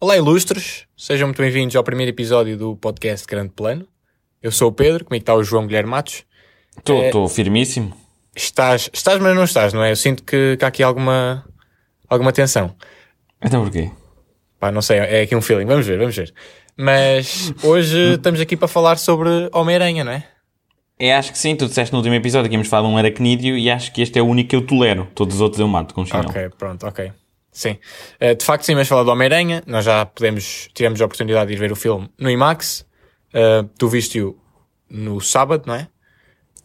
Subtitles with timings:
[0.00, 0.86] Olá, ilustres!
[0.96, 3.86] Sejam muito bem-vindos ao primeiro episódio do podcast Grande Plano.
[4.42, 6.24] Eu sou o Pedro, comigo está o João Guilherme Matos.
[6.78, 7.94] Estou firmíssimo.
[8.34, 9.90] Estás, estás, mas não estás, não é?
[9.90, 11.44] Eu sinto que, que há aqui alguma,
[12.08, 12.74] alguma tensão.
[13.44, 13.90] Então porquê?
[14.58, 15.66] Pá, não sei, é aqui um feeling.
[15.66, 16.32] Vamos ver, vamos ver.
[16.74, 20.33] Mas hoje estamos aqui para falar sobre Homem-Aranha, não é?
[20.98, 21.56] É, acho que sim.
[21.56, 24.18] Tu disseste no último episódio que íamos falar de um aracnídeo e acho que este
[24.18, 25.08] é o único que eu tolero.
[25.14, 26.30] Todos os outros eu mato com o chinelo.
[26.30, 27.12] Ok, pronto, ok.
[27.50, 27.78] Sim.
[28.20, 29.62] Uh, de facto, sim, mas falar do Homem-Aranha.
[29.66, 32.86] Nós já podemos, tivemos a oportunidade de ir ver o filme no IMAX.
[33.32, 34.36] Uh, tu viste-o
[34.90, 35.88] no sábado, não é?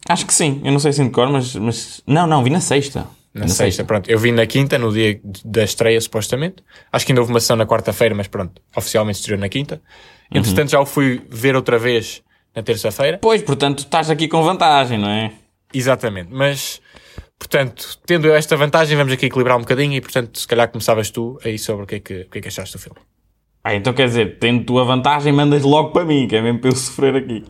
[0.08, 0.60] Acho que sim.
[0.64, 2.02] Eu não sei se de cor, mas, mas...
[2.06, 3.06] Não, não, vi na sexta.
[3.32, 4.10] Na, na sexta, sexta, pronto.
[4.10, 6.64] Eu vi na quinta, no dia da estreia, supostamente.
[6.92, 9.80] Acho que ainda houve uma sessão na quarta-feira, mas pronto, oficialmente estreou na quinta.
[10.32, 10.68] Entretanto, uhum.
[10.68, 12.22] já o fui ver outra vez
[12.54, 13.18] na terça-feira.
[13.18, 15.32] Pois, portanto, estás aqui com vantagem, não é?
[15.72, 16.80] Exatamente, mas
[17.40, 21.10] Portanto, tendo eu esta vantagem, vamos aqui equilibrar um bocadinho e, portanto, se calhar começavas
[21.10, 23.00] tu aí sobre o que é que, o que, é que achaste do filme.
[23.64, 26.60] Ah, então quer dizer, tendo tu a vantagem, mandas logo para mim, que é mesmo
[26.60, 27.42] para eu sofrer aqui.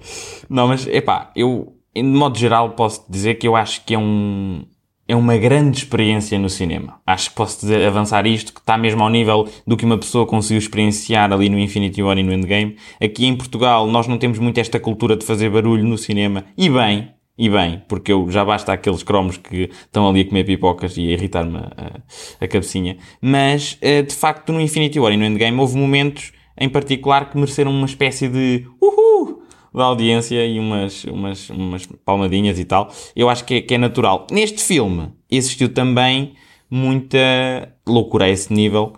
[0.48, 4.64] Não, mas, epá, eu, de modo geral, posso dizer que eu acho que é um,
[5.10, 7.00] é uma grande experiência no cinema.
[7.04, 10.24] Acho que posso dizer, avançar isto, que está mesmo ao nível do que uma pessoa
[10.24, 12.76] conseguiu experienciar ali no Infinity War e no Endgame.
[13.02, 16.44] Aqui em Portugal, nós não temos muito esta cultura de fazer barulho no cinema.
[16.56, 20.44] E bem, e bem, porque eu já basta aqueles cromos que estão ali a comer
[20.44, 22.00] pipocas e a irritar-me a,
[22.40, 22.96] a, cabecinha.
[23.20, 27.36] Mas, eh, de facto, no Infinity War e no Endgame houve momentos em particular que
[27.36, 29.39] mereceram uma espécie de uhul
[29.74, 32.92] da audiência e umas, umas, umas palmadinhas e tal.
[33.14, 34.26] Eu acho que é, que é natural.
[34.30, 36.34] Neste filme existiu também
[36.70, 37.18] muita
[37.86, 38.94] loucura a esse nível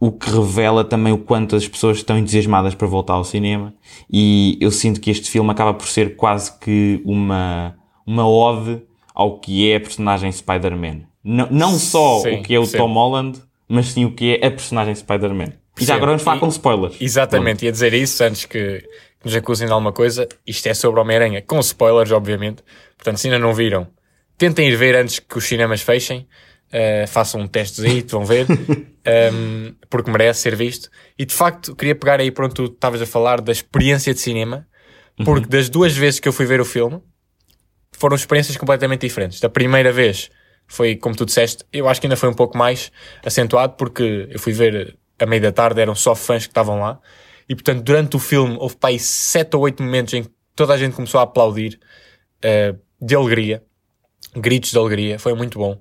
[0.00, 3.74] o que revela também o quanto as pessoas estão entusiasmadas para voltar ao cinema
[4.10, 7.74] e eu sinto que este filme acaba por ser quase que uma,
[8.06, 8.80] uma ode
[9.12, 11.00] ao que é a personagem Spider-Man.
[11.24, 12.76] Não, não só sim, o que é o sim.
[12.76, 15.52] Tom Holland, mas sim o que é a personagem Spider-Man.
[15.80, 16.96] E já agora vamos falar e, com spoilers.
[17.00, 17.64] Exatamente, Pronto.
[17.64, 18.82] ia dizer isso antes que
[19.24, 20.28] nos acusem de alguma coisa.
[20.46, 22.62] Isto é sobre Homem-Aranha, com spoilers, obviamente.
[22.96, 23.88] Portanto, se ainda não viram,
[24.36, 26.28] tentem ir ver antes que os cinemas fechem.
[26.68, 30.90] Uh, façam um testezinho, vão ver, um, ehm, porque merece ser visto.
[31.18, 34.68] E de facto, queria pegar aí, pronto, tu estavas a falar da experiência de cinema,
[35.24, 35.48] porque uhum.
[35.48, 37.00] das duas vezes que eu fui ver o filme,
[37.92, 39.40] foram experiências completamente diferentes.
[39.40, 40.30] Da primeira vez
[40.66, 42.92] foi, como tu disseste, eu acho que ainda foi um pouco mais
[43.24, 47.00] acentuado, porque eu fui ver a meio da tarde, eram só fãs que estavam lá,
[47.48, 50.74] e portanto, durante o filme, houve para aí sete ou oito momentos em que toda
[50.74, 51.80] a gente começou a aplaudir
[52.44, 53.62] uh, de alegria,
[54.36, 55.80] gritos de alegria, foi muito bom.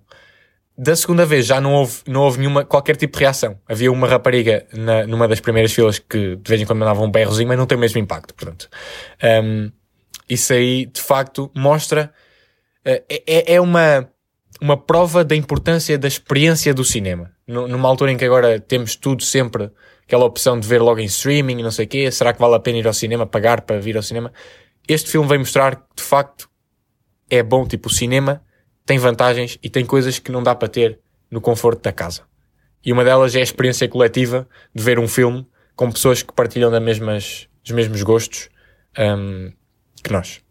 [0.78, 3.60] Da segunda vez já não houve, não houve nenhuma, qualquer tipo de reação.
[3.68, 7.10] Havia uma rapariga na, numa das primeiras filas que de vez em quando mandava um
[7.10, 8.70] berrozinho, mas não tem o mesmo impacto, portanto.
[9.44, 9.72] Um,
[10.30, 12.14] isso aí, de facto, mostra.
[12.86, 14.08] Uh, é, é uma,
[14.62, 17.32] uma prova da importância da experiência do cinema.
[17.48, 19.72] numa altura em que agora temos tudo sempre
[20.08, 22.56] aquela opção de ver logo em streaming e não sei o quê, será que vale
[22.56, 24.32] a pena ir ao cinema, pagar para vir ao cinema?
[24.88, 26.50] Este filme vem mostrar que, de facto,
[27.30, 28.42] é bom, tipo, o cinema
[28.86, 32.22] tem vantagens e tem coisas que não dá para ter no conforto da casa.
[32.86, 36.72] E uma delas é a experiência coletiva de ver um filme com pessoas que partilham
[36.72, 38.48] das mesmas, dos mesmos gostos
[38.98, 39.52] um,
[40.02, 40.42] que nós.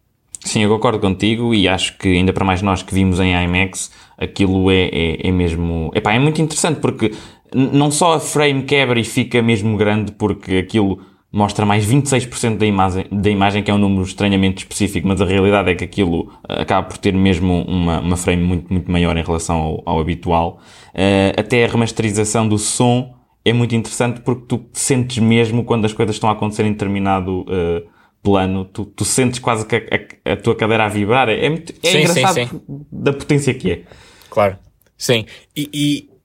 [0.44, 3.90] Sim, eu concordo contigo e acho que ainda para mais nós que vimos em IMAX,
[4.18, 5.90] aquilo é, é, é mesmo.
[5.94, 7.12] Epá, é muito interessante porque
[7.56, 11.00] não só a frame quebra e fica mesmo grande porque aquilo
[11.32, 15.24] mostra mais 26% da imagem, da imagem, que é um número estranhamente específico, mas a
[15.24, 19.16] realidade é que aquilo eh, acaba por ter mesmo uma, uma frame muito, muito maior
[19.16, 20.60] em relação ao, ao habitual.
[20.94, 23.14] Uh, até a remasterização do som
[23.44, 27.42] é muito interessante porque tu sentes mesmo quando as coisas estão a acontecer em determinado
[27.42, 27.86] uh,
[28.22, 31.28] plano, tu, tu, sentes quase que a, a, a, tua cadeira a vibrar.
[31.28, 32.86] É, muito, é sim, engraçado sim, sim.
[32.90, 33.82] da potência que é.
[34.30, 34.56] Claro,
[34.96, 35.26] sim.
[35.54, 36.15] E, e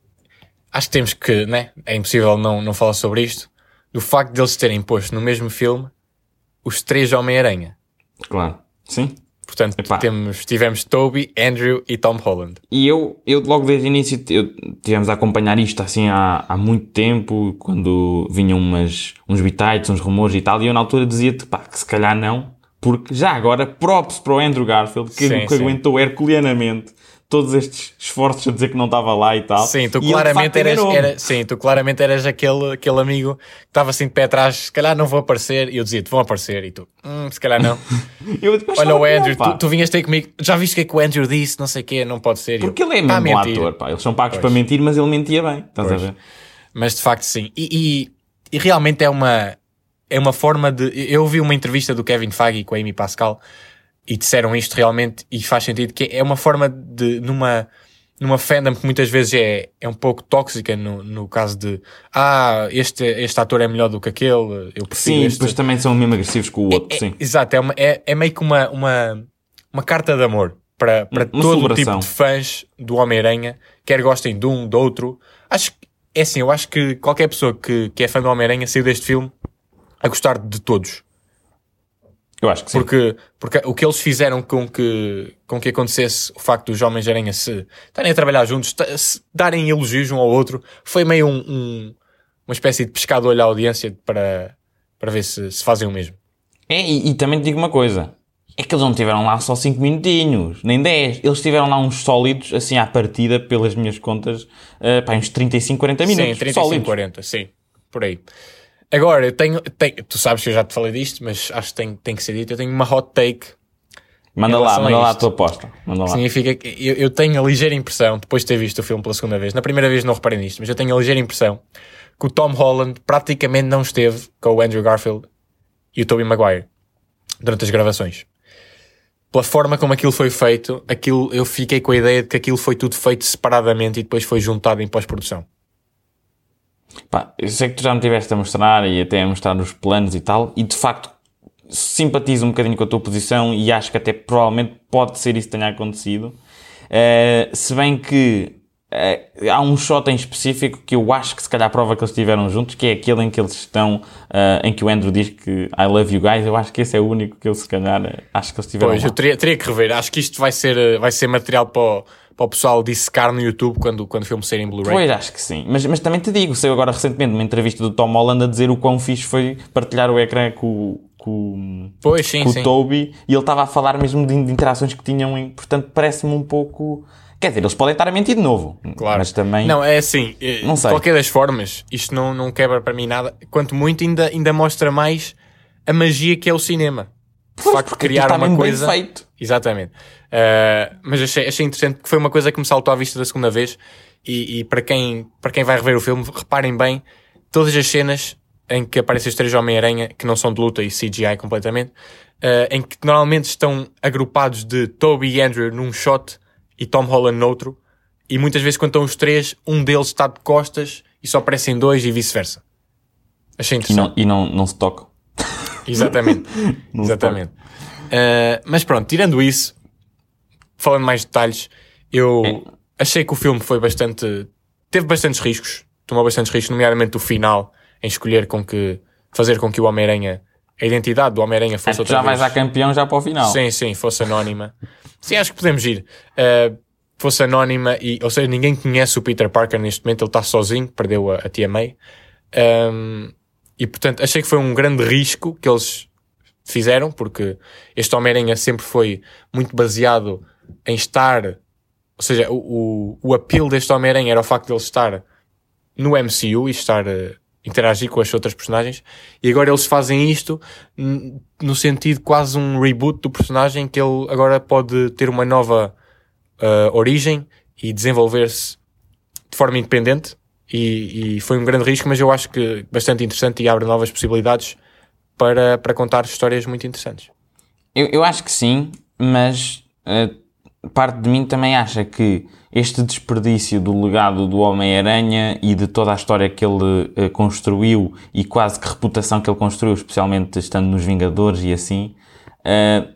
[0.71, 1.71] acho que temos que, né?
[1.85, 3.49] É impossível não, não falar sobre isto
[3.93, 5.87] do facto de eles terem posto no mesmo filme
[6.63, 7.75] os três Homem-Aranha.
[8.29, 9.15] Claro, sim.
[9.45, 12.53] Portanto, temos, tivemos Toby, Andrew e Tom Holland.
[12.71, 14.49] E eu, eu logo desde o início, eu,
[14.81, 19.99] tivemos a acompanhar isto assim há, há muito tempo, quando vinham umas, uns bitites, uns
[19.99, 23.31] rumores e tal, e eu na altura dizia-te, pá, que se calhar não, porque já
[23.31, 26.93] agora, props para o Andrew Garfield, que, sim, que aguentou herculeanamente
[27.31, 29.65] todos estes esforços a dizer que não estava lá e tal.
[29.65, 33.89] Sim, tu e claramente eras, era, sim, tu claramente eras aquele, aquele amigo que estava
[33.89, 36.71] assim de pé atrás, se calhar não vou aparecer, e eu dizia-te, vão aparecer, e
[36.71, 37.79] tu, hum, se calhar não.
[38.41, 40.83] eu, Olha o Andrew, não, tu, tu vinhas ter comigo, já viste o que é
[40.83, 42.59] que o Andrew disse, não sei o quê, não pode ser.
[42.59, 44.41] Porque eu, ele é mesmo um ator, pá, eles são pagos pois.
[44.41, 46.03] para mentir, mas ele mentia bem, estás pois.
[46.03, 46.15] a ver?
[46.73, 49.55] Mas de facto sim, e, e, e realmente é uma,
[50.09, 53.39] é uma forma de, eu ouvi uma entrevista do Kevin Feige com a Amy Pascal,
[54.07, 57.67] e disseram isto realmente e faz sentido que é uma forma de, numa,
[58.19, 61.81] numa fandom que muitas vezes é, é um pouco tóxica no, no caso de
[62.13, 65.37] ah, este, este ator é melhor do que aquele, eu prefiro Sim, este.
[65.39, 67.15] depois também são mesmo agressivos com o outro, É- sim.
[67.19, 69.23] Exato, é, uma- é, é meio que uma, uma,
[69.71, 74.01] uma carta de amor para, para Uma todo o tipo de fãs do Homem-Aranha, quer
[74.01, 75.19] gostem de um, do outro.
[75.47, 75.77] Acho que,
[76.15, 79.05] é assim, eu acho que qualquer pessoa que, que é fã do Homem-Aranha saiu deste
[79.05, 79.31] filme
[80.01, 81.03] a gostar de todos.
[82.41, 82.79] Eu acho que sim.
[82.79, 87.31] Porque, porque o que eles fizeram com que, com que acontecesse o facto dos Homens-Aranha
[87.33, 91.95] se estarem a trabalhar juntos, se darem elogios um ao outro, foi meio um, um-
[92.47, 94.55] uma espécie de pescado olho à audiência para,
[94.97, 96.15] para ver se, se fazem o mesmo.
[96.67, 98.13] É, e, e também te digo uma coisa.
[98.57, 101.21] É que eles não tiveram lá só 5 minutinhos, nem 10.
[101.23, 105.79] Eles tiveram lá uns sólidos, assim, à partida, pelas minhas contas, uh, pá, uns 35,
[105.79, 106.31] 40 minutos.
[106.33, 106.85] Sim, 35, sólidos.
[106.85, 107.47] 40, sim,
[107.89, 108.19] por aí.
[108.93, 111.75] Agora, eu tenho, tenho- tu sabes que eu já te falei disto, mas acho que
[111.75, 112.53] tem, tem que ser dito.
[112.53, 113.47] Eu tenho uma hot take.
[114.35, 115.71] Manda lá, manda lá a tua aposta.
[115.85, 116.07] Manda lá.
[116.09, 119.13] Significa que eu, eu tenho a ligeira impressão, depois de ter visto o filme pela
[119.13, 121.59] segunda vez, na primeira vez não reparei nisto, mas eu tenho a ligeira impressão
[122.19, 125.27] que o Tom Holland praticamente não esteve com o Andrew Garfield
[125.95, 126.65] e o Tobey Maguire
[127.41, 128.25] durante as gravações.
[129.31, 132.57] Pela forma como aquilo foi feito, aquilo, eu fiquei com a ideia de que aquilo
[132.57, 135.45] foi tudo feito separadamente e depois foi juntado em pós-produção.
[137.09, 139.73] Pá, eu sei que tu já me tiveste a mostrar e até a mostrar os
[139.73, 141.09] planos e tal, e de facto
[141.69, 145.47] simpatizo um bocadinho com a tua posição e acho que até provavelmente pode ser isso
[145.47, 146.33] que tenha acontecido.
[146.89, 148.57] Eh, se bem que
[148.91, 152.11] eh, há um shot em específico que eu acho que se calhar prova que eles
[152.11, 154.01] estiveram juntos, que é aquele em que eles estão,
[154.33, 156.45] eh, em que o Andrew diz que I love you guys.
[156.45, 158.01] Eu acho que esse é o único que eu se calhar
[158.33, 159.07] acho que eles estiveram Pois, lá.
[159.07, 159.93] eu teria, teria que rever.
[159.93, 162.03] Acho que isto vai ser, vai ser material para o,
[162.41, 164.91] para o pessoal dissecar no YouTube quando, quando o filme sair em Blu-ray.
[164.93, 165.63] Pois, acho que sim.
[165.67, 168.71] Mas, mas também te digo, saiu agora recentemente uma entrevista do Tom Holland a dizer
[168.71, 172.61] o quão fixe foi partilhar o ecrã com, com, Pois, sim, com sim.
[172.61, 175.91] o Toby e ele estava a falar mesmo de, de interações que tinham, em, portanto
[175.93, 177.05] parece-me um pouco.
[177.39, 179.19] Quer dizer, eles podem estar a mentir de novo, Claro.
[179.19, 179.67] mas também.
[179.67, 180.35] Não, é assim.
[180.41, 180.89] eh, Não de sei.
[180.91, 183.35] qualquer das formas, isto não, não quebra para mim nada.
[183.51, 185.35] Quanto muito, ainda, ainda mostra mais
[185.85, 187.07] a magia que é o cinema.
[187.57, 188.87] De Pois, facto, criar está uma bem coisa.
[188.89, 189.27] feito.
[189.39, 189.91] Exatamente.
[190.31, 193.25] Eh, mas achei, achei interessante porque foi uma coisa que me saltou à vista da
[193.25, 193.77] segunda vez.
[194.25, 197.01] E, e para, quem, para quem vai rever o filme, reparem bem
[197.51, 198.37] todas as cenas
[198.69, 201.91] em que aparecem os três Homem-Aranha, que não são de luta e CGI completamente,
[202.41, 206.37] eh, em que normalmente estão agrupados de Toby e Andrew num shot
[206.79, 207.77] e Tom Holland noutro,
[208.29, 211.77] e muitas vezes quando estão os três, um deles está de costas e só aparecem
[211.77, 212.63] dois e vice-versa.
[213.57, 214.07] Achei E, interessante.
[214.07, 215.10] não, e não, não se tocam.
[215.87, 216.43] Exatamente.
[216.93, 217.51] Exatamente.
[217.51, 219.73] Uh, mas pronto, tirando isso,
[220.77, 221.69] falando mais detalhes,
[222.11, 222.61] eu É.
[223.03, 224.47] achei que o filme foi bastante.
[224.89, 227.73] teve bastantes riscos, tomou bastantes riscos, nomeadamente o final,
[228.03, 228.99] em escolher com que.
[229.33, 230.41] fazer com que o Homem-Aranha.
[230.81, 232.51] a identidade do Homem-Aranha fosse Tu outra já vais vez.
[232.51, 233.49] a campeão já para o final.
[233.51, 234.75] Sim, sim, fosse anónima.
[235.21, 236.03] sim, acho que podemos ir.
[236.33, 236.77] Uh,
[237.17, 240.87] fosse anónima e, ou seja, ninguém conhece o Peter Parker neste momento, ele está sozinho,
[240.87, 241.95] perdeu a, a tia May.
[242.91, 243.31] Um,
[243.81, 246.07] e portanto, achei que foi um grande risco que eles
[246.63, 247.57] fizeram, porque
[247.95, 250.45] este Homem-Aranha sempre foi muito baseado
[250.85, 251.57] em estar,
[252.15, 255.23] ou seja, o, o, o apelo deste Homem-Aranha era o facto de ele estar
[255.97, 257.31] no MCU e estar a
[257.65, 259.03] interagir com as outras personagens,
[259.41, 260.61] e agora eles fazem isto
[261.59, 265.95] no sentido quase um reboot do personagem que ele agora pode ter uma nova
[266.59, 267.47] ah, origem
[267.81, 268.77] e desenvolver-se
[269.49, 270.37] de forma independente
[270.71, 274.09] e, e foi um grande risco, mas eu acho que bastante interessante e abre novas
[274.09, 274.77] possibilidades
[275.37, 277.29] para, para contar histórias muito interessantes.
[277.93, 280.29] Eu, eu acho que sim, mas eh,
[280.93, 286.11] parte de mim também acha que este desperdício do legado do Homem-Aranha e de toda
[286.11, 290.87] a história que ele eh, construiu e quase que reputação que ele construiu, especialmente estando
[290.87, 292.15] nos Vingadores e assim,
[292.63, 293.07] eh,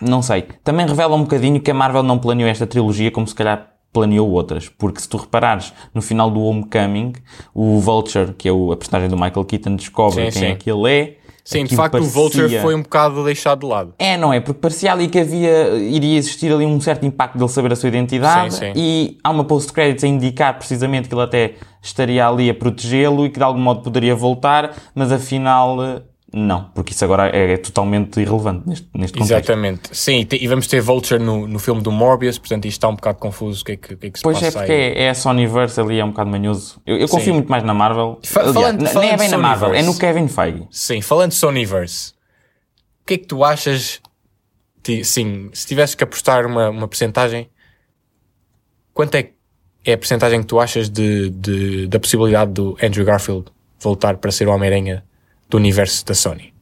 [0.00, 0.42] não sei.
[0.62, 4.30] Também revela um bocadinho que a Marvel não planeou esta trilogia como se calhar planeou
[4.30, 4.68] outras.
[4.68, 7.14] Porque se tu reparares, no final do Homecoming,
[7.54, 10.46] o Vulture, que é o, a personagem do Michael Keaton, descobre Sim, quem sim.
[10.46, 11.16] é que ele é.
[11.44, 13.94] Sim, de facto o Vulture parecia- foi um bocado deixado de lado.
[14.00, 14.40] é, não é?
[14.40, 17.88] Porque parecia ali que havia, iria existir ali um certo impacto dele saber a sua
[17.88, 18.72] identidade Sim, sim.
[18.74, 23.30] e há uma post-credits a indicar precisamente que ele até estaria ali a protegê-lo e
[23.30, 26.02] que de algum modo poderia voltar, mas afinal eh,
[26.38, 29.34] não, porque isso agora é, é totalmente irrelevante neste, neste contexto.
[29.50, 29.88] Exatamente.
[29.96, 32.88] Sim, e, te- e vamos ter Vulture no, no filme do Morbius, portanto isto está
[32.88, 34.72] um bocado confuso o que é que, que, é que se Pois é, passa porque
[34.72, 34.78] aí.
[34.80, 36.80] é, é a Sonyverse ali, é um bocado manhoso.
[36.86, 37.32] Eu, eu confio Sim.
[37.32, 38.18] muito mais na Marvel.
[38.24, 40.66] Fa- Aliás, falando- falando nem é bem na Marvel, é no Kevin Feige.
[40.70, 42.12] Sim, falando de Sonyverse,
[43.02, 44.00] o que é que tu achas?
[44.82, 47.48] ti- Sim, se tivesses que apostar uma, uma percentagem,
[48.92, 49.30] quanto é,
[49.84, 53.46] é a percentagem que tu achas de, de- da possibilidade do Andrew Garfield
[53.80, 55.04] voltar para ser o Homem-Aranha
[55.48, 56.52] do universo da Sony?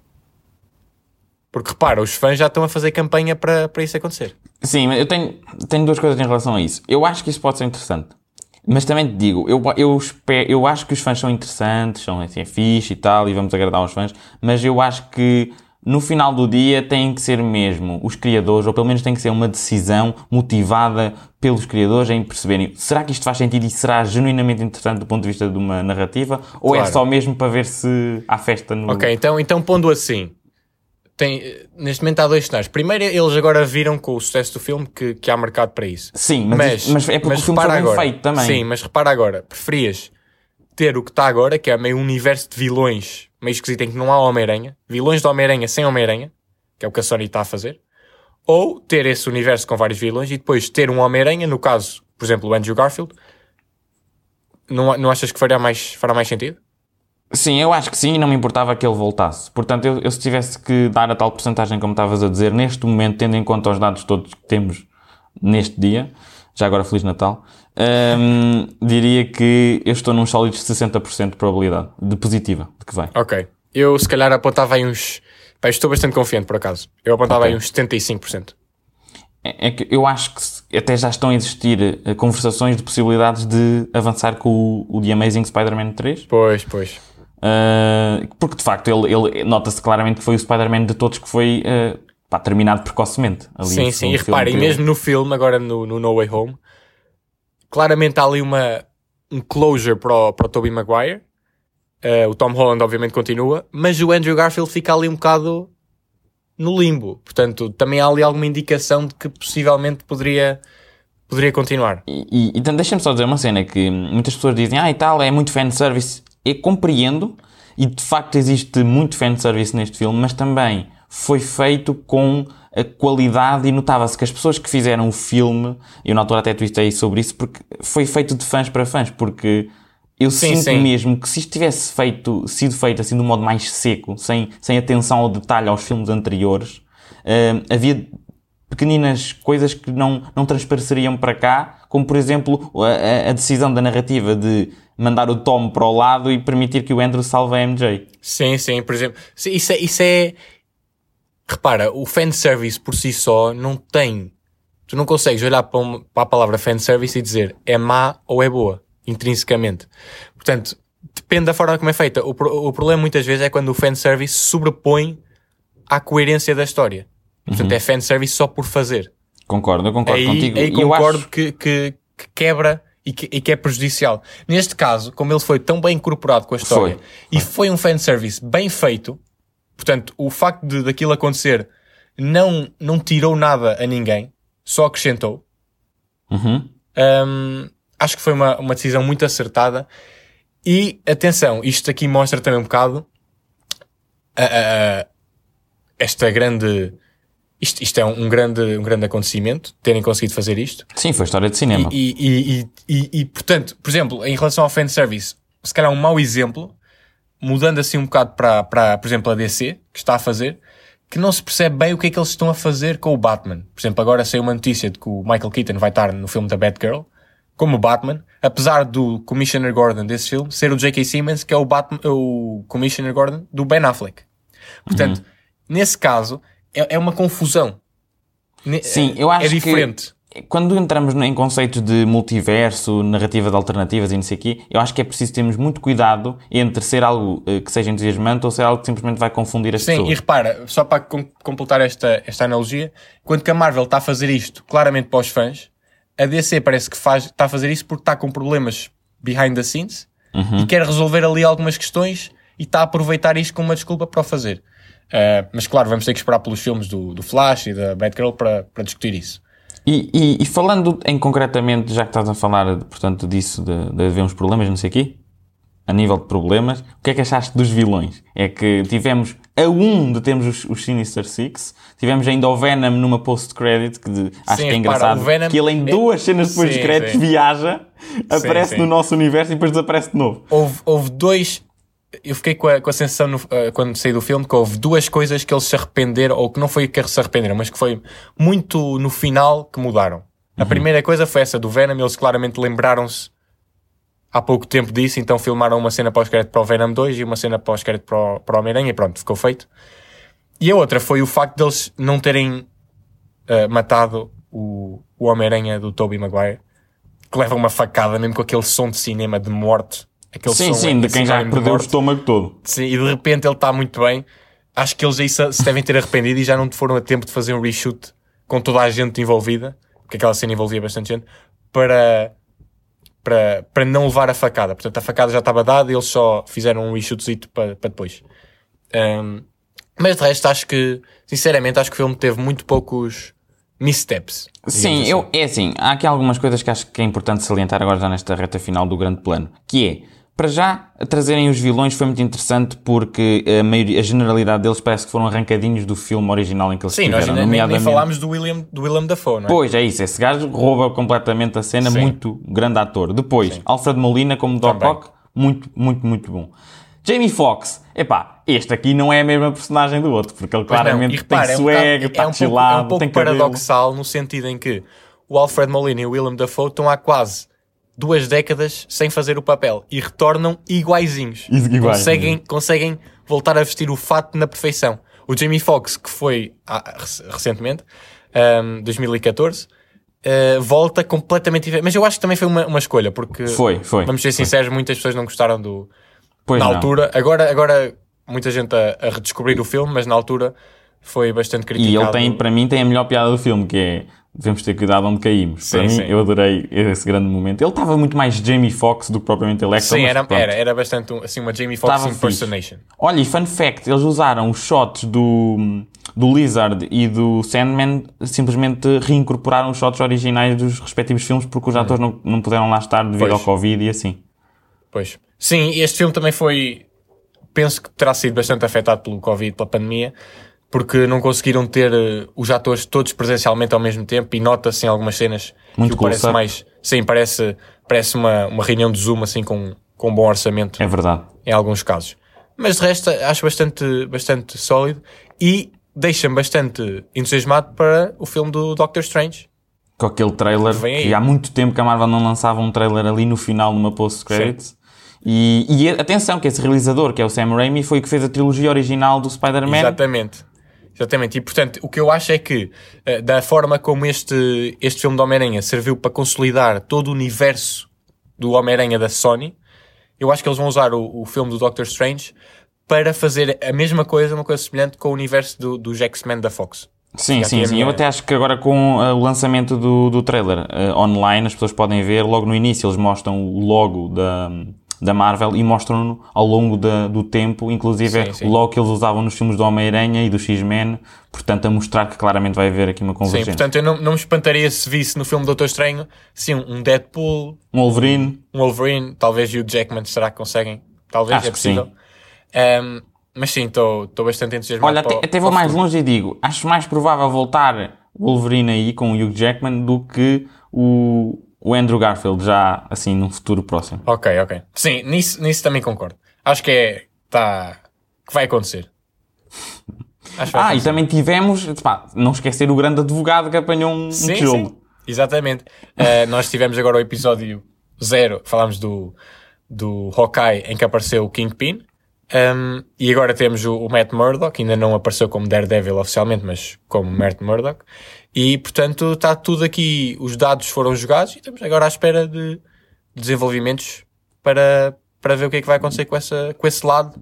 [1.51, 4.37] Porque repara, os fãs já estão a fazer campanha para, para isso acontecer.
[4.61, 5.39] Sim, mas eu tenho,
[5.69, 6.83] tenho duas coisas em relação a isso.
[6.89, 8.09] Eu acho que isso pode ser interessante.
[8.67, 12.21] Mas também te digo, eu, eu, espero, eu acho que os fãs são interessantes, são
[12.21, 15.53] assim, é fixe e tal, e vamos agradar aos fãs, mas eu acho que
[15.85, 19.21] no final do dia têm que ser mesmo os criadores, ou pelo menos tem que
[19.21, 24.03] ser uma decisão motivada pelos criadores em perceberem será que isto faz sentido e será
[24.03, 26.93] genuinamente interessante do ponto de vista de uma narrativa, ou é Claro.
[26.93, 28.91] só mesmo para ver se há festa no.
[28.93, 30.31] Ok, então, então pondo assim,
[31.17, 31.43] tem,
[31.77, 32.69] neste momento há dois cenários.
[32.69, 36.11] Primeiro, eles agora viram com o sucesso do filme que, que há mercado para isso.
[36.15, 38.47] Sim, mas, mas, é porque o filme foi bem agora, feito também.
[38.47, 40.11] Sim, mas repara agora, preferias
[40.75, 43.97] ter o que está agora, que é meio universo de vilões meio esquisito em que
[43.97, 46.33] não há Homem-Aranha, vilões de Homem-Aranha sem Homem-Aranha,
[46.79, 47.81] que é o que a Sony está a fazer,
[48.47, 52.25] ou ter esse universo com vários vilões e depois ter um Homem-Aranha, no caso, por
[52.25, 53.13] exemplo, o Andrew Garfield,
[54.69, 56.57] não, não achas que fará mais, fará mais sentido?
[57.33, 59.51] Sim, eu acho que sim e não me importava que ele voltasse.
[59.51, 62.87] Portanto, eu, eu se tivesse que dar a tal porcentagem como estavas a dizer, neste
[62.87, 64.87] momento, tendo em conta os dados todos que temos
[65.43, 66.13] neste dia,
[66.55, 67.45] já agora Feliz Natal,
[68.19, 72.95] hum, diria que eu estou num sólido de 60% de probabilidade, de positiva, de que
[72.95, 73.11] vai.
[73.15, 73.47] Ok.
[73.75, 75.21] Eu se calhar apontava aí uns.
[75.61, 76.89] Pá, estou bastante confiante por acaso.
[77.05, 77.51] Eu apontava Ok.
[77.51, 78.55] aí uns 75%.
[79.43, 83.45] É, é que eu acho que até já estão a existir eh, conversações de possibilidades
[83.45, 84.49] de avançar com
[84.89, 86.27] o, o The Amazing Spider-Man 3.
[86.27, 87.01] Pois, pois.
[87.39, 91.29] Uh, porque de facto ele, ele nota-se claramente que foi o Spider-Man de todos que
[91.29, 93.49] foi uh, pá, terminado precocemente.
[93.55, 94.13] Ali Sim, sim.
[94.13, 96.57] E reparem, mesmo no filme, agora no, no No Way Home,
[97.71, 98.85] claramente há ali uma,
[99.31, 101.23] um closure para o, para o Tobey Maguire.
[102.03, 105.71] Eh, o Tom Holland, obviamente, continua, mas o Andrew Garfield fica ali um bocado
[106.59, 107.21] no limbo.
[107.25, 110.61] Portanto, também há ali alguma indicação de que possivelmente poderia,
[111.27, 112.03] poderia continuar.
[112.07, 115.23] E, e, então deixa-me só dizer uma cena que muitas pessoas dizem, ah e tal,
[115.23, 116.23] é muito fanservice.
[116.45, 117.37] Eu compreendo,
[117.77, 122.45] e de facto existe muito fanservice neste filme, mas também foi feito com
[122.75, 126.53] a qualidade e notava-se que as pessoas que fizeram o filme, eu na altura até
[126.55, 129.69] tuitei sobre isso, porque foi feito de fãs para fãs, porque
[130.19, 130.79] eu Sim, sinto sim.
[130.79, 134.51] mesmo que se isto tivesse feito, sido feito assim de um modo mais seco, sem,
[134.61, 136.81] sem atenção ao detalhe aos filmes anteriores,
[137.25, 138.09] hum, havia
[138.69, 143.81] pequeninas coisas que não, não transpareceriam para cá, como por exemplo a, a- decisão da
[143.81, 147.61] narrativa de mandar o Tom para o lado e permitir que o Andrew salve a
[147.67, 148.09] MJ.
[148.21, 149.21] Sim, sim, por exemplo.
[149.47, 150.35] Isso é, isso é.
[151.49, 154.33] Repara, o fanservice por si só não tem.
[154.87, 158.43] Tu não consegues olhar para, uma- para a palavra fanservice e dizer é má ou
[158.43, 159.87] é boa, intrinsecamente.
[160.35, 160.77] Portanto,
[161.15, 162.25] depende da forma como é feita.
[162.25, 165.19] O, o problema muitas vezes é quando o fanservice se sobrepõe
[165.89, 167.07] à coerência da história.
[167.47, 169.13] Portanto, é fanservice só por fazer.
[169.47, 170.59] Concordo, eu concordo Aí, contigo.
[170.59, 174.23] aí eu concordo acho- que, que- que quebra e que, e que é prejudicial.
[174.49, 177.05] Neste caso, como ele foi tão bem incorporado com a história Foi.
[177.31, 179.19] e foi um fanservice bem feito,
[179.77, 181.69] portanto, o facto de daquilo acontecer
[182.19, 184.33] não, não tirou nada a ninguém,
[184.65, 185.45] só acrescentou.
[186.31, 186.69] Uhum.
[187.27, 189.87] Hum, acho que foi uma, uma decisão muito acertada.
[190.65, 193.05] E atenção, isto aqui mostra também um bocado
[194.37, 195.07] a- a- a-
[195.99, 196.93] esta grande.
[197.61, 200.87] Isto, isto é um grande, um grande acontecimento, terem conseguido fazer isto.
[200.97, 201.89] Sim, foi história de cinema.
[201.93, 205.97] E, e, e, e, e, portanto, por exemplo, em relação ao fanservice, se calhar um
[205.97, 206.75] mau exemplo,
[207.41, 210.59] mudando assim um bocado para, para, por exemplo, a DC, que está a fazer,
[211.11, 213.17] que não se percebe bem o que é que eles estão a fazer com o
[213.17, 213.65] Batman.
[213.75, 216.49] Por exemplo, agora saiu uma notícia de que o Michael Keaton vai estar no filme
[216.49, 217.03] da Batgirl,
[217.57, 221.05] como Batman, apesar do Commissioner Gordon desse filme ser o J.K.
[221.05, 224.23] Simmons, que é o, Batman, o Commissioner Gordon do Ben Affleck.
[224.85, 225.23] Portanto,
[225.69, 226.43] nesse caso,
[226.75, 227.81] é, é uma confusão.
[228.83, 230.07] Sim, eu acho é diferente.
[230.09, 230.15] que
[230.49, 234.81] quando entramos em conceitos de multiverso, narrativa de alternativas e não sei o quê, eu
[234.81, 238.51] acho que é preciso termos muito cuidado entre ser algo eh, que seja entusiasmante ou
[238.51, 240.09] ser algo que simplesmente vai confundir as Sim, pessoas.
[240.11, 242.93] e repara, só para com- completar esta, esta analogia,
[243.45, 245.71] que a Marvel está a fazer isto claramente para os fãs,
[246.19, 248.91] a DC parece que faz, está a fazer isso porque está com problemas
[249.23, 250.63] behind the scenes Uhum.
[250.63, 254.21] e quer resolver ali algumas questões e está a aproveitar isto como uma desculpa para
[254.21, 254.65] o fazer.
[255.13, 258.33] Ah, mas claro, vamos ter que esperar pelos filmes do, do Flash e da Batgirl
[258.33, 259.41] para, para discutir isso.
[259.87, 264.05] E, e- e falando em concretamente, já que estás a falar, portanto, disso, de, de
[264.07, 265.17] haver uns problemas, não sei o quê,
[265.87, 268.23] a nível de problemas, o que é que achaste dos vilões?
[268.35, 272.91] É que tivemos a um de termos os, os Sinister Six, tivemos ainda o Venom
[272.93, 276.49] numa post-credit, que de- acho Sim, que é engraçado, que ele em é- duas cenas
[276.51, 277.19] depois Sim, dos créditos sim.
[277.19, 277.81] viaja,
[278.31, 278.81] aparece sim.
[278.81, 280.43] no nosso universo e depois desaparece de novo.
[280.49, 281.63] Houve, houve dois.
[282.23, 284.79] Eu fiquei com a, com a sensação no- ah, quando saí do filme que houve
[284.79, 287.79] duas coisas que eles se arrependeram, ou que não foi que se arrependeram, mas que
[287.79, 288.01] foi
[288.39, 290.23] muito no final que mudaram.
[290.57, 293.31] A primeira coisa foi essa do Venom, eles claramente lembraram-se
[294.33, 297.37] há pouco tempo disso, então filmaram uma cena pós-crédito para o Venom 2 e uma
[297.37, 299.69] cena pós-crédito para o, para o Homem-Aranha e pronto, ficou feito.
[300.61, 302.61] e a outra foi o facto deles não terem
[303.49, 306.61] uh, matado o, o Homem-Aranha do Tobey Maguire,
[307.31, 310.07] que leva uma facada mesmo com aquele som de cinema de morte.
[310.35, 312.61] Aquele sim, som sim, de quem já sinónimo perdeu o estômago todo.
[312.65, 314.25] Sim, e de repente ele está muito bem.
[314.75, 317.25] Acho que eles aí se, se devem ter arrependido e já não foram a tempo
[317.25, 318.13] de fazer um reshoot
[318.47, 321.25] com toda a gente envolvida, porque aquela cena envolvia bastante gente,
[321.73, 322.33] para,
[323.23, 324.75] para, para não levar a facada.
[324.75, 328.23] Portanto, a facada já estava dada e eles só fizeram um reshootzito para, para depois.
[328.95, 329.43] Um,
[329.99, 333.33] mas de resto, acho que, sinceramente, acho que o filme teve muito poucos
[333.81, 334.49] missteps.
[334.67, 335.29] Sim, digamos eu, assim.
[335.33, 338.35] é assim, há aqui algumas coisas que acho que é importante salientar agora já nesta
[338.35, 342.77] reta final do grande plano, que é, para já, trazerem os vilões foi muito interessante
[342.79, 346.85] porque a, maioria, a generalidade deles parece que foram arrancadinhos do filme original em que
[346.85, 347.85] eles Sim, nós nem, nem nomeadamente...
[347.85, 349.49] falámos do William, do William Dafoe, não é?
[349.49, 352.01] Pois, é isso, esse gajo rouba completamente a cena, Sim.
[352.01, 353.13] muito grande ator.
[353.13, 354.83] Depois, Alfred Molina como Doc.
[354.83, 356.51] Ock, muito, muito, muito bom.
[357.05, 360.81] Jamie Foxx, epá, este aqui não é a mesma personagem do outro, porque ele Pois
[360.81, 363.09] claramente repara, tem é um swag, está é um pouco, chilado, é um pouco tem
[363.09, 363.39] cabelo.
[363.39, 364.83] paradoxal no sentido em que
[365.29, 367.47] o Alfred Molina e o Willem Dafoe estão há quase
[367.97, 371.47] duas décadas sem fazer o papel e retornam iguaizinhos.
[371.51, 374.99] Is- iguais, conseguem, conseguem voltar a vestir o fato na perfeição.
[375.27, 377.83] O Jamie Foxx, que foi ah, rec- recentemente,
[378.63, 381.85] um, 2014, uh, volta completamente diferente.
[381.85, 384.05] Mas eu acho que também foi uma, uma escolha, porque Foi, foi.
[384.05, 385.89] vamos ser sinceros, muitas pessoas não gostaram do,
[386.45, 386.75] Pois na não.
[386.75, 387.11] altura.
[387.15, 387.95] Agora, agora
[388.27, 390.55] muita gente a, a redescobrir o filme, mas na altura
[391.01, 391.93] foi bastante criticado.
[391.95, 394.75] E ele tem, para mim, tem a melhor piada do filme, que é devemos ter
[394.75, 395.65] cuidado onde caímos.
[395.65, 396.03] Sim, para mim, sim.
[396.03, 397.63] eu adorei esse grande momento.
[397.63, 401.13] Ele estava muito mais Jamie Foxx do que propriamente Electro, Sim, era, era, era bastante
[401.13, 402.79] um- assim, uma Jamie Foxx impersonation.
[402.99, 405.85] Olha, e fun fact, eles usaram os shots do,
[406.17, 411.77] do Lizard e do Sandman, simplesmente reincorporaram os shots originais dos respectivos filmes porque os
[411.77, 413.33] atores não, não puderam lá estar devido Pois.
[413.33, 414.19] ao Covid e assim.
[414.91, 415.19] Pois.
[415.39, 416.87] Sim, este filme também foi.
[417.53, 420.13] Penso que terá sido bastante afetado pelo Covid, pela pandemia,
[420.75, 424.89] porque não conseguiram ter eh, os atores todos presencialmente ao mesmo tempo e nota-se em
[424.89, 426.33] algumas cenas Muito que parece close-up.
[426.33, 426.67] mais.
[426.83, 427.57] Sim, parece,
[427.89, 431.23] parece uma, uma reunião de Zoom assim com, com um bom orçamento É verdade.
[431.47, 432.17] em alguns casos.
[432.57, 435.01] Mas de resto acho bastante, bastante sólido
[435.41, 439.49] e deixa-me bastante entusiasmado para o filme do Doctor Strange.
[439.97, 441.05] Com aquele trailer, aí.
[441.05, 443.93] que há muito tempo que a Marvel não lançava um trailer ali no final, numa
[443.93, 444.77] post-credits.
[445.25, 448.25] E, e atenção, que esse realizador, que é o Sam Raimi, foi o que fez
[448.25, 449.79] a trilogia original do Spider-Man.
[449.79, 450.45] Exatamente.
[450.95, 451.39] Exatamente.
[451.39, 452.71] E portanto, o que eu acho é que,
[453.05, 457.89] eh, da forma como este, este filme do Homem-Aranha serviu para consolidar todo o universo
[458.39, 459.57] do Homem-Aranha da Sony,
[460.21, 462.33] eu acho que eles vão usar o, o filme do Doctor Strange
[462.87, 466.51] para fazer a mesma coisa, uma coisa semelhante com o universo do, dos X-Men da
[466.51, 466.89] Fox.
[467.17, 467.75] Sim, Já sim, sim.
[467.75, 471.47] minha- Eu até acho que agora com uh, o lançamento do, do trailer uh, online,
[471.47, 474.51] as pessoas podem ver, logo no início eles mostram o logo da,
[475.05, 478.47] da Marvel e mostram-no ao longo da- do tempo, inclusive Sim, sim.
[478.47, 480.99] o logo que eles usavam nos filmes do Homem-Aranha e do X-Men,
[481.31, 483.53] portanto a mostrar que claramente vai haver aqui uma Sim, convergência.
[483.53, 487.59] portanto, eu não, não me espantaria se visse no filme Doutor Estranho, sim, um Deadpool,
[487.73, 490.81] Um Wolverine, um Wolverine, talvez Hugh Jackman, será que conseguem?
[491.11, 491.89] Talvez, Acho é que possível.
[492.53, 493.01] Ehm,
[493.37, 494.93] mas sim, estou bastante entusiasmado.
[494.93, 495.83] olha, para o- até, até vou o mais futuro.
[495.85, 500.01] longe e digo, acho mais provável voltar o Wolverine aí com o Hugh Jackman do
[500.01, 504.03] que o, o Andrew Garfield já assim num futuro próximo.
[504.05, 504.63] Ok, ok.
[504.75, 506.15] Sim, nisso, nisso também concordo.
[506.45, 507.05] Acho que é.
[507.31, 507.79] Tá,
[508.29, 508.89] que vai acontecer.
[510.37, 513.91] Acho que vai Ah, e também tivemos, pá, não esquecer o grande advogado que apanhou
[513.93, 514.67] um, um Sim, tijolo.
[514.69, 514.77] sim.
[515.07, 515.65] Exatamente.
[515.97, 517.63] Eh, nós tivemos agora o episódio
[518.03, 519.15] zero, falámos do,
[519.71, 521.81] do Hawkeye em que apareceu o Kingpin.
[522.33, 526.79] Um, e agora temos o, o Matt Murdock, ainda não apareceu como Daredevil oficialmente, mas
[526.89, 527.85] como Matt Murdock.
[528.35, 532.59] E portanto está tudo aqui, os dados foram jogados e estamos agora à espera de
[533.15, 534.05] desenvolvimentos
[534.43, 537.15] para, para ver o que é que vai acontecer com, essa, com esse lado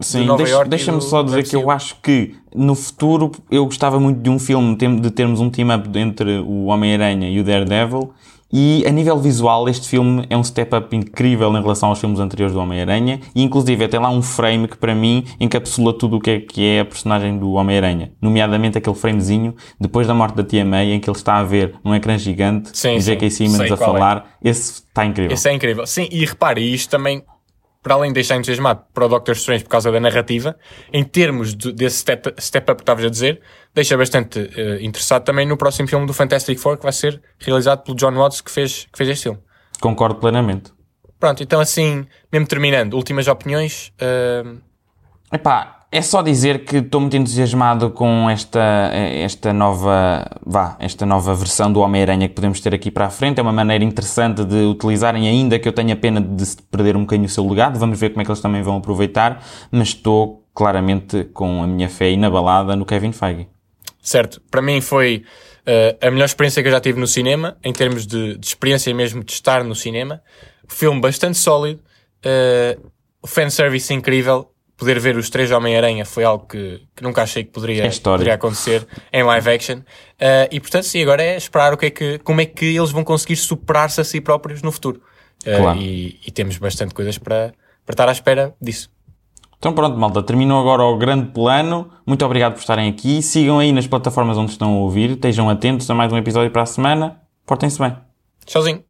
[0.00, 3.30] Sim, Nova deixa- Iorque e deixa-me do- só dizer que eu acho que no futuro
[3.50, 7.44] eu gostava muito de um filme, de termos um team-up entre o Homem-Aranha e o
[7.44, 8.12] Daredevil.
[8.52, 12.54] E a nível visual, este filme é um step-up incrível em relação aos filmes anteriores
[12.54, 13.20] do Homem-Aranha.
[13.34, 16.64] E inclusive tem lá um frame que para mim encapsula tudo o que é, que
[16.64, 18.12] é a personagem do Homem-Aranha.
[18.20, 21.74] Nomeadamente aquele framezinho depois da morte da Tia May, em que ele está a ver
[21.84, 23.00] num ecrã gigante Sim, e.
[23.00, 23.30] J.K.
[23.30, 23.76] Simmons a é.
[23.76, 24.36] falar.
[24.42, 25.32] Esse está incrível.
[25.32, 25.86] Esse é incrível.
[25.86, 27.22] Sim, e repare, isto também,
[27.86, 30.56] para além de deixar entusiasmado para o Doctor Strange por causa da narrativa,
[30.92, 33.40] em termos de- desse step, step up que estavas a dizer,
[33.72, 37.84] deixa bastante eh, interessado também no próximo filme do Fantastic Four, que vai ser realizado
[37.84, 39.38] pelo John Watts, que fez, que fez este filme.
[39.80, 40.72] Concordo plenamente.
[41.20, 43.92] Pronto, então assim, mesmo terminando, últimas opiniões.
[44.00, 44.42] eh,
[45.32, 51.34] Epá, é só dizer que estou muito entusiasmado com esta, esta nova, vá, esta nova
[51.34, 53.38] versão do Homem-Aranha que podemos ter aqui para a frente.
[53.38, 57.26] É uma maneira interessante de utilizarem, ainda que eu tenha pena de perder um bocadinho
[57.26, 57.78] o seu legado.
[57.78, 61.88] Vamos ver como é que eles também vão aproveitar, mas estou claramente com a minha
[61.88, 63.46] fé inabalada no Kevin Feige.
[64.02, 65.24] Certo, para mim foi
[65.66, 68.92] uh, a melhor experiência que eu já tive no cinema, em termos de, de experiência
[68.94, 70.20] mesmo de estar no cinema.
[70.68, 71.80] Filme bastante sólido,
[72.24, 72.90] uh,
[73.26, 77.86] fanservice incrível, poder ver os três Homem-Aranha foi algo que, que nunca achei que poderia,
[77.86, 79.78] É poderia acontecer em live action.
[79.78, 82.90] Uh, e portanto, sim, agora é esperar o que é que, como é que eles
[82.90, 85.00] vão conseguir superar-se a si próprios no futuro.
[85.46, 85.78] Uh, Claro.
[85.78, 87.52] e, e temos bastante coisas para,
[87.84, 88.90] para estar à espera disso.
[89.58, 91.90] Então pronto, malta, terminou agora o grande plano.
[92.06, 93.22] Muito obrigado por estarem aqui.
[93.22, 95.12] Sigam aí nas plataformas onde estão a ouvir.
[95.12, 97.20] Estejam atentos a mais um episódio para a semana.
[97.46, 98.05] Portem-se bem.
[98.46, 98.82] 小心。